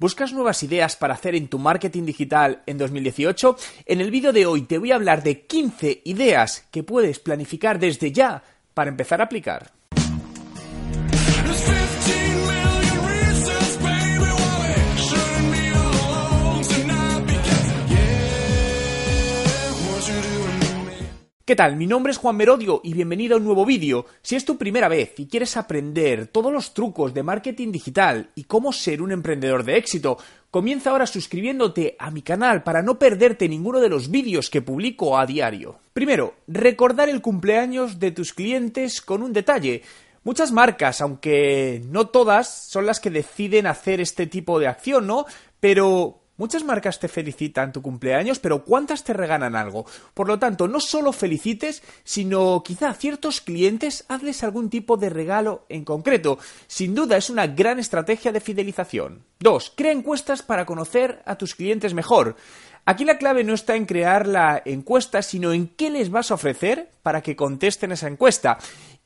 ¿Buscas 0.00 0.32
nuevas 0.32 0.62
ideas 0.62 0.96
para 0.96 1.12
hacer 1.12 1.34
en 1.34 1.48
tu 1.48 1.58
marketing 1.58 2.06
digital 2.06 2.62
en 2.64 2.78
2018? 2.78 3.54
En 3.84 4.00
el 4.00 4.10
vídeo 4.10 4.32
de 4.32 4.46
hoy 4.46 4.62
te 4.62 4.78
voy 4.78 4.92
a 4.92 4.94
hablar 4.94 5.22
de 5.22 5.42
15 5.42 6.00
ideas 6.06 6.64
que 6.70 6.82
puedes 6.82 7.18
planificar 7.18 7.78
desde 7.78 8.10
ya 8.10 8.42
para 8.72 8.88
empezar 8.88 9.20
a 9.20 9.24
aplicar. 9.24 9.79
¿Qué 21.50 21.56
tal? 21.56 21.74
Mi 21.74 21.88
nombre 21.88 22.12
es 22.12 22.18
Juan 22.18 22.36
Merodio 22.36 22.80
y 22.84 22.94
bienvenido 22.94 23.34
a 23.34 23.38
un 23.38 23.44
nuevo 23.44 23.66
vídeo. 23.66 24.06
Si 24.22 24.36
es 24.36 24.44
tu 24.44 24.56
primera 24.56 24.86
vez 24.86 25.18
y 25.18 25.26
quieres 25.26 25.56
aprender 25.56 26.28
todos 26.28 26.52
los 26.52 26.74
trucos 26.74 27.12
de 27.12 27.24
marketing 27.24 27.72
digital 27.72 28.30
y 28.36 28.44
cómo 28.44 28.72
ser 28.72 29.02
un 29.02 29.10
emprendedor 29.10 29.64
de 29.64 29.76
éxito, 29.76 30.16
comienza 30.52 30.90
ahora 30.90 31.08
suscribiéndote 31.08 31.96
a 31.98 32.12
mi 32.12 32.22
canal 32.22 32.62
para 32.62 32.82
no 32.82 33.00
perderte 33.00 33.48
ninguno 33.48 33.80
de 33.80 33.88
los 33.88 34.12
vídeos 34.12 34.48
que 34.48 34.62
publico 34.62 35.18
a 35.18 35.26
diario. 35.26 35.80
Primero, 35.92 36.34
recordar 36.46 37.08
el 37.08 37.20
cumpleaños 37.20 37.98
de 37.98 38.12
tus 38.12 38.32
clientes 38.32 39.00
con 39.00 39.20
un 39.20 39.32
detalle. 39.32 39.82
Muchas 40.22 40.52
marcas, 40.52 41.00
aunque 41.00 41.82
no 41.84 42.06
todas, 42.06 42.68
son 42.68 42.86
las 42.86 43.00
que 43.00 43.10
deciden 43.10 43.66
hacer 43.66 44.00
este 44.00 44.28
tipo 44.28 44.60
de 44.60 44.68
acción, 44.68 45.08
¿no? 45.08 45.26
Pero 45.58 46.19
Muchas 46.40 46.64
marcas 46.64 46.98
te 46.98 47.08
felicitan 47.08 47.70
tu 47.70 47.82
cumpleaños, 47.82 48.38
pero 48.38 48.64
¿cuántas 48.64 49.04
te 49.04 49.12
regalan 49.12 49.54
algo? 49.54 49.84
Por 50.14 50.26
lo 50.26 50.38
tanto, 50.38 50.68
no 50.68 50.80
solo 50.80 51.12
felicites, 51.12 51.82
sino 52.02 52.62
quizá 52.62 52.88
a 52.88 52.94
ciertos 52.94 53.42
clientes 53.42 54.06
hazles 54.08 54.42
algún 54.42 54.70
tipo 54.70 54.96
de 54.96 55.10
regalo 55.10 55.66
en 55.68 55.84
concreto. 55.84 56.38
Sin 56.66 56.94
duda 56.94 57.18
es 57.18 57.28
una 57.28 57.46
gran 57.46 57.78
estrategia 57.78 58.32
de 58.32 58.40
fidelización. 58.40 59.22
2. 59.40 59.74
Crea 59.76 59.92
encuestas 59.92 60.40
para 60.40 60.64
conocer 60.64 61.20
a 61.26 61.36
tus 61.36 61.54
clientes 61.54 61.92
mejor. 61.92 62.36
Aquí 62.86 63.04
la 63.04 63.18
clave 63.18 63.44
no 63.44 63.52
está 63.52 63.76
en 63.76 63.84
crear 63.84 64.26
la 64.26 64.62
encuesta, 64.64 65.20
sino 65.20 65.52
en 65.52 65.68
qué 65.68 65.90
les 65.90 66.10
vas 66.10 66.30
a 66.30 66.34
ofrecer 66.36 66.88
para 67.02 67.20
que 67.20 67.36
contesten 67.36 67.92
esa 67.92 68.08
encuesta 68.08 68.56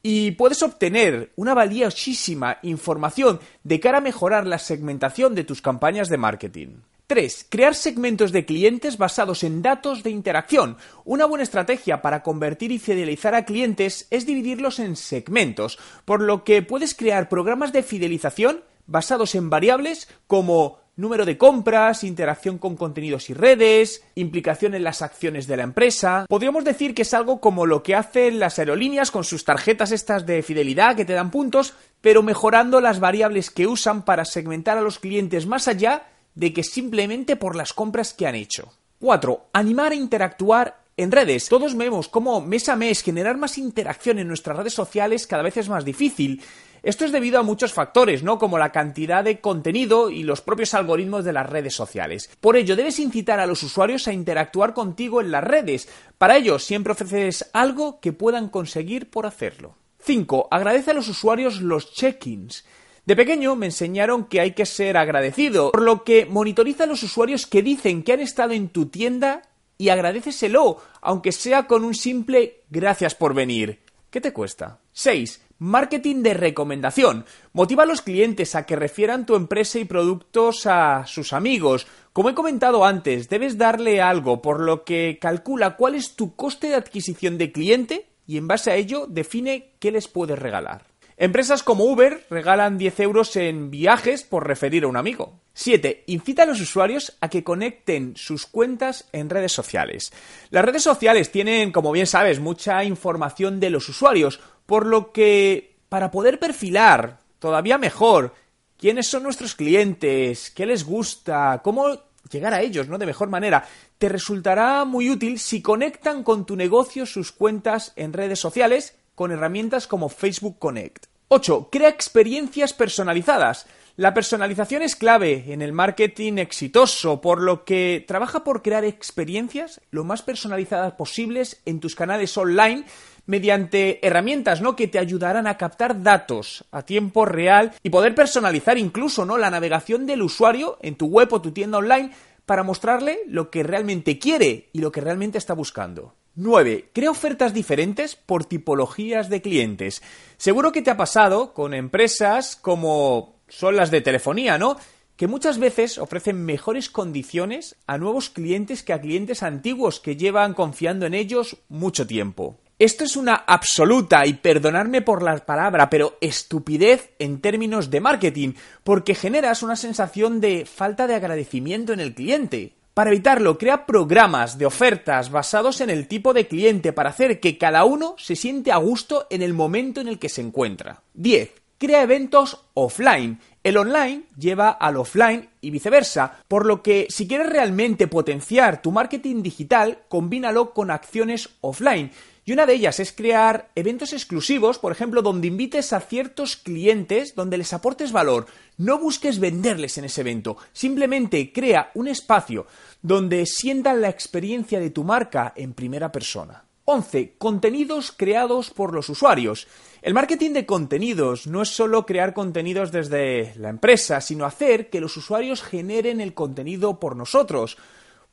y 0.04 0.30
puedes 0.30 0.62
obtener 0.62 1.32
una 1.34 1.52
valiosísima 1.52 2.58
información 2.62 3.40
de 3.64 3.80
cara 3.80 3.98
a 3.98 4.02
mejorar 4.02 4.46
la 4.46 4.60
segmentación 4.60 5.34
de 5.34 5.42
tus 5.42 5.60
campañas 5.60 6.08
de 6.08 6.18
marketing. 6.18 6.76
3. 7.06 7.46
Crear 7.50 7.74
segmentos 7.74 8.32
de 8.32 8.46
clientes 8.46 8.96
basados 8.96 9.44
en 9.44 9.60
datos 9.60 10.02
de 10.02 10.10
interacción. 10.10 10.78
Una 11.04 11.26
buena 11.26 11.44
estrategia 11.44 12.00
para 12.00 12.22
convertir 12.22 12.72
y 12.72 12.78
fidelizar 12.78 13.34
a 13.34 13.44
clientes 13.44 14.06
es 14.10 14.24
dividirlos 14.24 14.78
en 14.78 14.96
segmentos, 14.96 15.78
por 16.06 16.22
lo 16.22 16.44
que 16.44 16.62
puedes 16.62 16.94
crear 16.94 17.28
programas 17.28 17.72
de 17.72 17.82
fidelización 17.82 18.64
basados 18.86 19.34
en 19.34 19.50
variables 19.50 20.08
como 20.26 20.78
número 20.96 21.24
de 21.24 21.36
compras, 21.36 22.04
interacción 22.04 22.56
con 22.56 22.76
contenidos 22.76 23.28
y 23.28 23.34
redes, 23.34 24.02
implicación 24.14 24.74
en 24.74 24.84
las 24.84 25.02
acciones 25.02 25.46
de 25.46 25.56
la 25.56 25.64
empresa. 25.64 26.24
Podríamos 26.28 26.64
decir 26.64 26.94
que 26.94 27.02
es 27.02 27.12
algo 27.12 27.40
como 27.40 27.66
lo 27.66 27.82
que 27.82 27.96
hacen 27.96 28.38
las 28.38 28.58
aerolíneas 28.58 29.10
con 29.10 29.24
sus 29.24 29.44
tarjetas 29.44 29.92
estas 29.92 30.24
de 30.24 30.42
fidelidad 30.42 30.96
que 30.96 31.04
te 31.04 31.12
dan 31.12 31.30
puntos, 31.30 31.74
pero 32.00 32.22
mejorando 32.22 32.80
las 32.80 33.00
variables 33.00 33.50
que 33.50 33.66
usan 33.66 34.04
para 34.04 34.24
segmentar 34.24 34.78
a 34.78 34.82
los 34.82 34.98
clientes 34.98 35.46
más 35.46 35.68
allá 35.68 36.06
de 36.34 36.52
que 36.52 36.62
simplemente 36.62 37.36
por 37.36 37.56
las 37.56 37.72
compras 37.72 38.12
que 38.12 38.26
han 38.26 38.34
hecho. 38.34 38.72
4. 39.00 39.48
Animar 39.52 39.92
a 39.92 39.96
interactuar 39.96 40.84
en 40.96 41.12
redes. 41.12 41.48
Todos 41.48 41.76
vemos 41.76 42.08
cómo 42.08 42.40
mes 42.40 42.68
a 42.68 42.76
mes 42.76 43.02
generar 43.02 43.36
más 43.36 43.58
interacción 43.58 44.18
en 44.18 44.28
nuestras 44.28 44.56
redes 44.56 44.74
sociales 44.74 45.26
cada 45.26 45.42
vez 45.42 45.56
es 45.56 45.68
más 45.68 45.84
difícil. 45.84 46.42
Esto 46.82 47.06
es 47.06 47.12
debido 47.12 47.38
a 47.38 47.42
muchos 47.42 47.72
factores, 47.72 48.22
¿no? 48.22 48.38
Como 48.38 48.58
la 48.58 48.70
cantidad 48.70 49.24
de 49.24 49.40
contenido 49.40 50.10
y 50.10 50.22
los 50.22 50.42
propios 50.42 50.74
algoritmos 50.74 51.24
de 51.24 51.32
las 51.32 51.48
redes 51.48 51.74
sociales. 51.74 52.28
Por 52.40 52.56
ello, 52.56 52.76
debes 52.76 52.98
incitar 52.98 53.40
a 53.40 53.46
los 53.46 53.62
usuarios 53.62 54.06
a 54.06 54.12
interactuar 54.12 54.74
contigo 54.74 55.22
en 55.22 55.30
las 55.30 55.42
redes. 55.42 55.88
Para 56.18 56.36
ello, 56.36 56.58
siempre 56.58 56.92
ofreces 56.92 57.48
algo 57.54 58.00
que 58.00 58.12
puedan 58.12 58.50
conseguir 58.50 59.10
por 59.10 59.24
hacerlo. 59.24 59.76
5. 60.00 60.48
Agradece 60.50 60.90
a 60.90 60.94
los 60.94 61.08
usuarios 61.08 61.62
los 61.62 61.94
check-ins. 61.94 62.64
De 63.06 63.16
pequeño 63.16 63.54
me 63.54 63.66
enseñaron 63.66 64.24
que 64.24 64.40
hay 64.40 64.52
que 64.52 64.64
ser 64.64 64.96
agradecido, 64.96 65.72
por 65.72 65.82
lo 65.82 66.04
que 66.04 66.24
monitoriza 66.24 66.84
a 66.84 66.86
los 66.86 67.02
usuarios 67.02 67.46
que 67.46 67.62
dicen 67.62 68.02
que 68.02 68.14
han 68.14 68.20
estado 68.20 68.54
en 68.54 68.70
tu 68.70 68.86
tienda 68.86 69.42
y 69.76 69.90
agradeceselo, 69.90 70.78
aunque 71.02 71.32
sea 71.32 71.66
con 71.66 71.84
un 71.84 71.94
simple 71.94 72.62
gracias 72.70 73.14
por 73.14 73.34
venir. 73.34 73.80
¿Qué 74.08 74.22
te 74.22 74.32
cuesta? 74.32 74.78
6. 74.92 75.42
Marketing 75.58 76.22
de 76.22 76.32
recomendación. 76.32 77.26
Motiva 77.52 77.82
a 77.82 77.86
los 77.86 78.00
clientes 78.00 78.54
a 78.54 78.64
que 78.64 78.74
refieran 78.74 79.26
tu 79.26 79.36
empresa 79.36 79.78
y 79.78 79.84
productos 79.84 80.66
a 80.66 81.06
sus 81.06 81.34
amigos. 81.34 81.86
Como 82.14 82.30
he 82.30 82.34
comentado 82.34 82.86
antes, 82.86 83.28
debes 83.28 83.58
darle 83.58 84.00
algo, 84.00 84.40
por 84.40 84.60
lo 84.60 84.82
que 84.84 85.18
calcula 85.20 85.76
cuál 85.76 85.94
es 85.94 86.16
tu 86.16 86.36
coste 86.36 86.68
de 86.68 86.76
adquisición 86.76 87.36
de 87.36 87.52
cliente 87.52 88.08
y 88.26 88.38
en 88.38 88.48
base 88.48 88.70
a 88.70 88.76
ello 88.76 89.06
define 89.06 89.74
qué 89.78 89.90
les 89.90 90.08
puedes 90.08 90.38
regalar. 90.38 90.93
Empresas 91.16 91.62
como 91.62 91.84
Uber 91.84 92.26
regalan 92.28 92.76
10 92.76 93.00
euros 93.00 93.36
en 93.36 93.70
viajes 93.70 94.24
por 94.24 94.48
referir 94.48 94.82
a 94.84 94.88
un 94.88 94.96
amigo. 94.96 95.38
7. 95.52 96.04
Incita 96.06 96.42
a 96.42 96.46
los 96.46 96.60
usuarios 96.60 97.16
a 97.20 97.28
que 97.28 97.44
conecten 97.44 98.16
sus 98.16 98.46
cuentas 98.46 99.08
en 99.12 99.30
redes 99.30 99.52
sociales. 99.52 100.12
Las 100.50 100.64
redes 100.64 100.82
sociales 100.82 101.30
tienen, 101.30 101.70
como 101.70 101.92
bien 101.92 102.08
sabes, 102.08 102.40
mucha 102.40 102.82
información 102.82 103.60
de 103.60 103.70
los 103.70 103.88
usuarios, 103.88 104.40
por 104.66 104.86
lo 104.86 105.12
que 105.12 105.76
para 105.88 106.10
poder 106.10 106.40
perfilar 106.40 107.20
todavía 107.38 107.78
mejor 107.78 108.34
quiénes 108.76 109.06
son 109.06 109.22
nuestros 109.22 109.54
clientes, 109.54 110.50
qué 110.50 110.66
les 110.66 110.84
gusta, 110.84 111.60
cómo 111.62 111.96
llegar 112.28 112.54
a 112.54 112.62
ellos, 112.62 112.88
¿no? 112.88 112.98
De 112.98 113.06
mejor 113.06 113.28
manera, 113.28 113.64
te 113.98 114.08
resultará 114.08 114.84
muy 114.84 115.10
útil 115.10 115.38
si 115.38 115.62
conectan 115.62 116.24
con 116.24 116.44
tu 116.44 116.56
negocio 116.56 117.06
sus 117.06 117.30
cuentas 117.30 117.92
en 117.94 118.12
redes 118.12 118.40
sociales 118.40 118.96
con 119.14 119.32
herramientas 119.32 119.86
como 119.86 120.08
Facebook 120.08 120.58
Connect. 120.58 121.06
8. 121.28 121.68
Crea 121.70 121.88
experiencias 121.88 122.72
personalizadas. 122.72 123.66
La 123.96 124.12
personalización 124.12 124.82
es 124.82 124.96
clave 124.96 125.52
en 125.52 125.62
el 125.62 125.72
marketing 125.72 126.38
exitoso, 126.38 127.20
por 127.20 127.40
lo 127.40 127.64
que 127.64 128.04
trabaja 128.06 128.42
por 128.42 128.62
crear 128.62 128.84
experiencias 128.84 129.80
lo 129.90 130.02
más 130.02 130.22
personalizadas 130.22 130.94
posibles 130.94 131.60
en 131.64 131.78
tus 131.78 131.94
canales 131.94 132.36
online 132.36 132.84
mediante 133.26 134.04
herramientas 134.06 134.60
¿no? 134.60 134.76
que 134.76 134.88
te 134.88 134.98
ayudarán 134.98 135.46
a 135.46 135.56
captar 135.56 136.02
datos 136.02 136.64
a 136.72 136.82
tiempo 136.82 137.24
real 137.24 137.72
y 137.82 137.90
poder 137.90 138.14
personalizar 138.14 138.78
incluso 138.78 139.24
¿no? 139.24 139.38
la 139.38 139.50
navegación 139.50 140.06
del 140.06 140.22
usuario 140.22 140.78
en 140.82 140.96
tu 140.96 141.06
web 141.06 141.32
o 141.32 141.40
tu 141.40 141.52
tienda 141.52 141.78
online 141.78 142.10
para 142.46 142.62
mostrarle 142.62 143.20
lo 143.26 143.50
que 143.50 143.62
realmente 143.62 144.18
quiere 144.18 144.68
y 144.72 144.80
lo 144.80 144.92
que 144.92 145.00
realmente 145.00 145.38
está 145.38 145.54
buscando. 145.54 146.14
9. 146.36 146.90
Crea 146.92 147.10
ofertas 147.10 147.54
diferentes 147.54 148.16
por 148.16 148.44
tipologías 148.44 149.28
de 149.28 149.40
clientes. 149.40 150.02
Seguro 150.36 150.72
que 150.72 150.82
te 150.82 150.90
ha 150.90 150.96
pasado 150.96 151.54
con 151.54 151.74
empresas 151.74 152.56
como 152.56 153.36
son 153.48 153.76
las 153.76 153.90
de 153.90 154.00
telefonía, 154.00 154.58
¿no? 154.58 154.76
Que 155.16 155.28
muchas 155.28 155.58
veces 155.58 155.98
ofrecen 155.98 156.44
mejores 156.44 156.90
condiciones 156.90 157.76
a 157.86 157.98
nuevos 157.98 158.30
clientes 158.30 158.82
que 158.82 158.92
a 158.92 159.00
clientes 159.00 159.44
antiguos 159.44 160.00
que 160.00 160.16
llevan 160.16 160.54
confiando 160.54 161.06
en 161.06 161.14
ellos 161.14 161.58
mucho 161.68 162.06
tiempo. 162.06 162.58
Esto 162.80 163.04
es 163.04 163.16
una 163.16 163.34
absoluta, 163.34 164.26
y 164.26 164.32
perdonadme 164.32 165.00
por 165.00 165.22
la 165.22 165.36
palabra, 165.46 165.88
pero 165.88 166.18
estupidez 166.20 167.12
en 167.20 167.40
términos 167.40 167.88
de 167.88 168.00
marketing, 168.00 168.54
porque 168.82 169.14
generas 169.14 169.62
una 169.62 169.76
sensación 169.76 170.40
de 170.40 170.66
falta 170.66 171.06
de 171.06 171.14
agradecimiento 171.14 171.92
en 171.92 172.00
el 172.00 172.14
cliente. 172.14 172.74
Para 172.94 173.10
evitarlo, 173.10 173.58
crea 173.58 173.86
programas 173.86 174.56
de 174.56 174.66
ofertas 174.66 175.32
basados 175.32 175.80
en 175.80 175.90
el 175.90 176.06
tipo 176.06 176.32
de 176.32 176.46
cliente 176.46 176.92
para 176.92 177.10
hacer 177.10 177.40
que 177.40 177.58
cada 177.58 177.84
uno 177.84 178.14
se 178.18 178.36
siente 178.36 178.70
a 178.70 178.76
gusto 178.76 179.26
en 179.30 179.42
el 179.42 179.52
momento 179.52 180.00
en 180.00 180.06
el 180.06 180.20
que 180.20 180.28
se 180.28 180.42
encuentra. 180.42 181.02
10. 181.14 181.50
Crea 181.76 182.02
eventos 182.02 182.66
offline. 182.74 183.40
El 183.64 183.78
online 183.78 184.22
lleva 184.38 184.70
al 184.70 184.96
offline 184.96 185.48
y 185.60 185.70
viceversa, 185.70 186.38
por 186.46 186.66
lo 186.66 186.84
que 186.84 187.08
si 187.10 187.26
quieres 187.26 187.50
realmente 187.50 188.06
potenciar 188.06 188.80
tu 188.80 188.92
marketing 188.92 189.42
digital, 189.42 189.98
combínalo 190.08 190.72
con 190.72 190.92
acciones 190.92 191.48
offline. 191.62 192.12
Y 192.46 192.52
una 192.52 192.66
de 192.66 192.74
ellas 192.74 193.00
es 193.00 193.12
crear 193.12 193.70
eventos 193.74 194.12
exclusivos, 194.12 194.78
por 194.78 194.92
ejemplo, 194.92 195.22
donde 195.22 195.48
invites 195.48 195.94
a 195.94 196.00
ciertos 196.00 196.56
clientes, 196.56 197.34
donde 197.34 197.56
les 197.56 197.72
aportes 197.72 198.12
valor. 198.12 198.46
No 198.76 198.98
busques 198.98 199.38
venderles 199.40 199.96
en 199.96 200.04
ese 200.04 200.20
evento, 200.20 200.58
simplemente 200.72 201.52
crea 201.52 201.90
un 201.94 202.08
espacio 202.08 202.66
donde 203.00 203.46
sientan 203.46 204.02
la 204.02 204.10
experiencia 204.10 204.78
de 204.78 204.90
tu 204.90 205.04
marca 205.04 205.54
en 205.56 205.72
primera 205.72 206.12
persona. 206.12 206.64
11. 206.86 207.36
Contenidos 207.38 208.12
creados 208.12 208.68
por 208.68 208.92
los 208.92 209.08
usuarios. 209.08 209.66
El 210.02 210.12
marketing 210.12 210.50
de 210.50 210.66
contenidos 210.66 211.46
no 211.46 211.62
es 211.62 211.70
solo 211.70 212.04
crear 212.04 212.34
contenidos 212.34 212.92
desde 212.92 213.54
la 213.56 213.70
empresa, 213.70 214.20
sino 214.20 214.44
hacer 214.44 214.90
que 214.90 215.00
los 215.00 215.16
usuarios 215.16 215.62
generen 215.62 216.20
el 216.20 216.34
contenido 216.34 217.00
por 217.00 217.16
nosotros. 217.16 217.78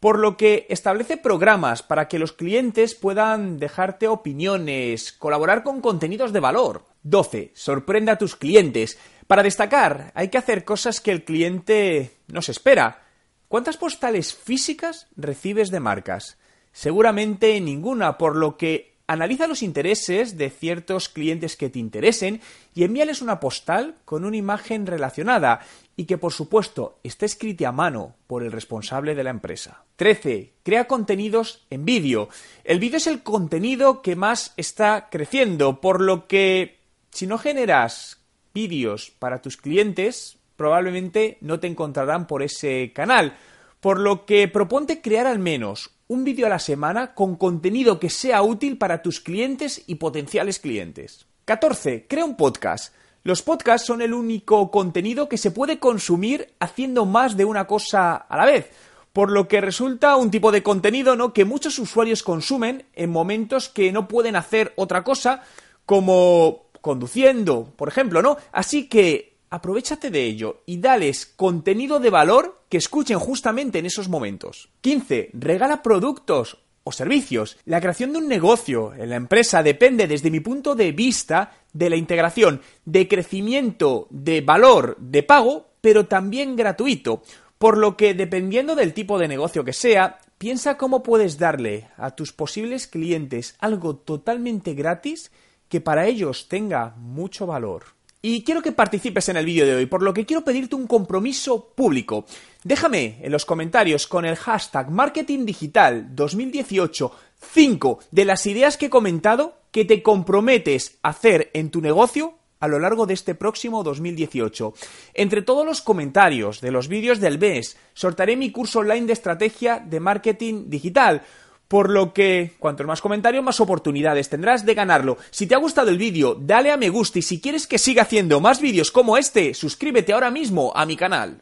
Por 0.01 0.17
lo 0.17 0.35
que 0.35 0.65
establece 0.69 1.15
programas 1.15 1.83
para 1.83 2.07
que 2.07 2.17
los 2.17 2.33
clientes 2.33 2.95
puedan 2.95 3.59
dejarte 3.59 4.07
opiniones, 4.07 5.13
colaborar 5.13 5.61
con 5.61 5.79
contenidos 5.79 6.33
de 6.33 6.39
valor. 6.39 6.87
12. 7.03 7.51
Sorprende 7.53 8.09
a 8.11 8.17
tus 8.17 8.35
clientes. 8.35 8.97
Para 9.27 9.43
destacar, 9.43 10.11
hay 10.15 10.29
que 10.29 10.39
hacer 10.39 10.65
cosas 10.65 11.01
que 11.01 11.11
el 11.11 11.23
cliente 11.23 12.17
no 12.25 12.41
se 12.41 12.51
espera. 12.51 13.03
¿Cuántas 13.47 13.77
postales 13.77 14.33
físicas 14.33 15.05
recibes 15.15 15.69
de 15.69 15.79
marcas? 15.79 16.39
Seguramente 16.71 17.61
ninguna, 17.61 18.17
por 18.17 18.35
lo 18.35 18.57
que 18.57 18.90
analiza 19.11 19.45
los 19.45 19.61
intereses 19.61 20.37
de 20.37 20.49
ciertos 20.49 21.09
clientes 21.09 21.57
que 21.57 21.69
te 21.69 21.79
interesen 21.79 22.39
y 22.73 22.85
envíales 22.85 23.21
una 23.21 23.41
postal 23.41 23.95
con 24.05 24.23
una 24.23 24.37
imagen 24.37 24.87
relacionada 24.87 25.59
y 25.97 26.05
que 26.05 26.17
por 26.17 26.31
supuesto 26.31 26.97
esté 27.03 27.25
escrita 27.25 27.67
a 27.67 27.71
mano 27.73 28.15
por 28.27 28.41
el 28.41 28.53
responsable 28.53 29.13
de 29.13 29.25
la 29.25 29.29
empresa. 29.29 29.83
13. 29.97 30.53
Crea 30.63 30.87
contenidos 30.87 31.65
en 31.69 31.83
vídeo. 31.83 32.29
El 32.63 32.79
vídeo 32.79 32.97
es 32.97 33.07
el 33.07 33.21
contenido 33.21 34.01
que 34.01 34.15
más 34.15 34.53
está 34.55 35.09
creciendo, 35.11 35.81
por 35.81 35.99
lo 35.99 36.27
que 36.27 36.79
si 37.11 37.27
no 37.27 37.37
generas 37.37 38.17
vídeos 38.53 39.11
para 39.19 39.41
tus 39.41 39.57
clientes, 39.57 40.37
probablemente 40.55 41.37
no 41.41 41.59
te 41.59 41.67
encontrarán 41.67 42.27
por 42.27 42.43
ese 42.43 42.93
canal. 42.95 43.35
Por 43.81 43.99
lo 43.99 44.25
que 44.25 44.47
proponte 44.47 45.01
crear 45.01 45.27
al 45.27 45.39
menos 45.39 45.89
un 46.11 46.25
vídeo 46.25 46.45
a 46.45 46.49
la 46.49 46.59
semana 46.59 47.13
con 47.13 47.37
contenido 47.37 47.97
que 47.97 48.09
sea 48.09 48.41
útil 48.41 48.77
para 48.77 49.01
tus 49.01 49.21
clientes 49.21 49.81
y 49.87 49.95
potenciales 49.95 50.59
clientes. 50.59 51.25
14. 51.45 52.05
Crea 52.05 52.25
un 52.25 52.35
podcast. 52.35 52.93
Los 53.23 53.41
podcasts 53.41 53.87
son 53.87 54.01
el 54.01 54.13
único 54.13 54.71
contenido 54.71 55.29
que 55.29 55.37
se 55.37 55.51
puede 55.51 55.79
consumir 55.79 56.53
haciendo 56.59 57.05
más 57.05 57.37
de 57.37 57.45
una 57.45 57.65
cosa 57.65 58.17
a 58.17 58.35
la 58.35 58.45
vez, 58.45 58.69
por 59.13 59.31
lo 59.31 59.47
que 59.47 59.61
resulta 59.61 60.17
un 60.17 60.31
tipo 60.31 60.51
de 60.51 60.61
contenido 60.61 61.15
¿no? 61.15 61.31
que 61.31 61.45
muchos 61.45 61.79
usuarios 61.79 62.23
consumen 62.23 62.83
en 62.93 63.09
momentos 63.09 63.69
que 63.69 63.93
no 63.93 64.09
pueden 64.09 64.35
hacer 64.35 64.73
otra 64.75 65.05
cosa, 65.05 65.43
como 65.85 66.65
conduciendo, 66.81 67.71
por 67.77 67.87
ejemplo, 67.87 68.21
¿no? 68.21 68.35
Así 68.51 68.89
que 68.89 69.30
aprovechate 69.51 70.09
de 70.09 70.23
ello 70.23 70.63
y 70.65 70.77
dales 70.77 71.25
contenido 71.27 71.99
de 71.99 72.09
valor 72.09 72.63
que 72.69 72.77
escuchen 72.77 73.19
justamente 73.19 73.79
en 73.79 73.85
esos 73.85 74.09
momentos. 74.09 74.69
15. 74.81 75.29
Regala 75.33 75.83
productos 75.83 76.57
o 76.83 76.91
servicios. 76.91 77.57
La 77.65 77.81
creación 77.81 78.13
de 78.13 78.19
un 78.19 78.27
negocio 78.27 78.93
en 78.95 79.09
la 79.09 79.17
empresa 79.17 79.61
depende, 79.61 80.07
desde 80.07 80.31
mi 80.31 80.39
punto 80.39 80.73
de 80.73 80.93
vista, 80.93 81.53
de 81.73 81.89
la 81.89 81.97
integración 81.97 82.61
de 82.85 83.07
crecimiento 83.07 84.07
de 84.09 84.41
valor 84.41 84.97
de 84.99 85.21
pago, 85.21 85.67
pero 85.81 86.07
también 86.07 86.55
gratuito. 86.55 87.21
Por 87.57 87.77
lo 87.77 87.95
que, 87.97 88.13
dependiendo 88.13 88.75
del 88.75 88.93
tipo 88.93 89.19
de 89.19 89.27
negocio 89.27 89.63
que 89.63 89.73
sea, 89.73 90.19
piensa 90.37 90.77
cómo 90.77 91.03
puedes 91.03 91.37
darle 91.37 91.89
a 91.97 92.15
tus 92.15 92.31
posibles 92.31 92.87
clientes 92.87 93.55
algo 93.59 93.97
totalmente 93.97 94.73
gratis 94.73 95.31
que 95.67 95.81
para 95.81 96.07
ellos 96.07 96.47
tenga 96.47 96.95
mucho 96.97 97.45
valor. 97.45 97.83
Y 98.23 98.43
quiero 98.43 98.61
que 98.61 98.71
participes 98.71 99.29
en 99.29 99.37
el 99.37 99.45
vídeo 99.45 99.65
de 99.65 99.75
hoy, 99.75 99.87
por 99.87 100.03
lo 100.03 100.13
que 100.13 100.27
quiero 100.27 100.43
pedirte 100.43 100.75
un 100.75 100.85
compromiso 100.85 101.73
público. 101.73 102.25
Déjame 102.63 103.17
en 103.21 103.31
los 103.31 103.45
comentarios 103.45 104.05
con 104.05 104.25
el 104.25 104.35
hashtag 104.35 104.91
Marketing 104.91 105.43
Digital 105.45 106.15
2018 106.15 107.11
5 107.41 107.99
de 108.11 108.25
las 108.25 108.45
ideas 108.45 108.77
que 108.77 108.85
he 108.85 108.89
comentado 108.91 109.57
que 109.71 109.85
te 109.85 110.03
comprometes 110.03 110.99
a 111.01 111.09
hacer 111.09 111.49
en 111.53 111.71
tu 111.71 111.81
negocio 111.81 112.35
a 112.59 112.67
lo 112.67 112.77
largo 112.77 113.07
de 113.07 113.15
este 113.15 113.33
próximo 113.33 113.83
2018. 113.83 114.73
Entre 115.15 115.41
todos 115.41 115.65
los 115.65 115.81
comentarios 115.81 116.61
de 116.61 116.69
los 116.69 116.87
vídeos 116.87 117.19
del 117.19 117.39
mes, 117.39 117.75
sortaré 117.95 118.37
mi 118.37 118.51
curso 118.51 118.79
online 118.79 119.07
de 119.07 119.13
estrategia 119.13 119.79
de 119.79 119.99
marketing 119.99 120.69
digital 120.69 121.23
por 121.71 121.89
lo 121.89 122.11
que, 122.11 122.51
cuantos 122.59 122.85
más 122.85 122.99
comentarios, 122.99 123.45
más 123.45 123.61
oportunidades 123.61 124.27
tendrás 124.27 124.65
de 124.65 124.73
ganarlo. 124.73 125.17
Si 125.29 125.47
te 125.47 125.55
ha 125.55 125.57
gustado 125.57 125.89
el 125.89 125.97
vídeo, 125.97 126.35
dale 126.37 126.69
a 126.69 126.75
me 126.75 126.89
gusta 126.89 127.19
y 127.19 127.21
si 127.21 127.39
quieres 127.39 127.65
que 127.65 127.77
siga 127.77 128.01
haciendo 128.01 128.41
más 128.41 128.59
vídeos 128.59 128.91
como 128.91 129.15
este, 129.15 129.53
suscríbete 129.53 130.11
ahora 130.11 130.31
mismo 130.31 130.73
a 130.75 130.85
mi 130.85 130.97
canal. 130.97 131.41